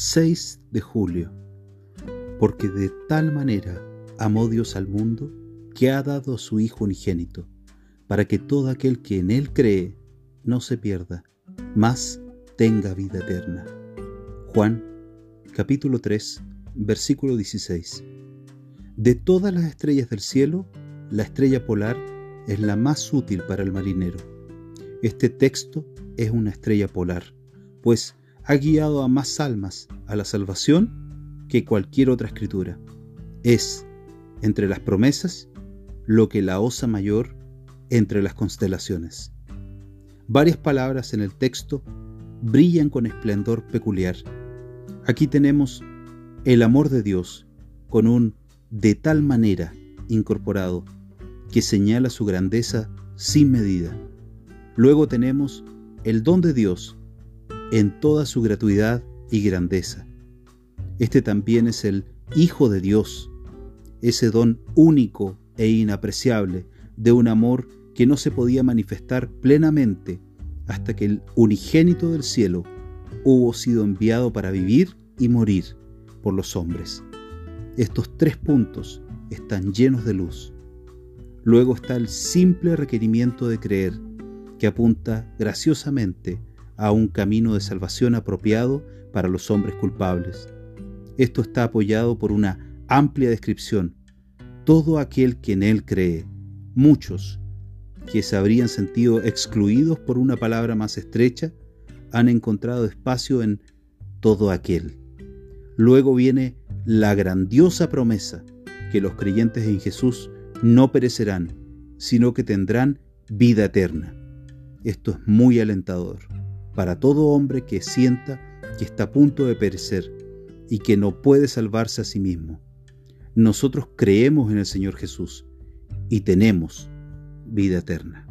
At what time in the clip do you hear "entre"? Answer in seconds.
34.40-34.66, 37.90-38.22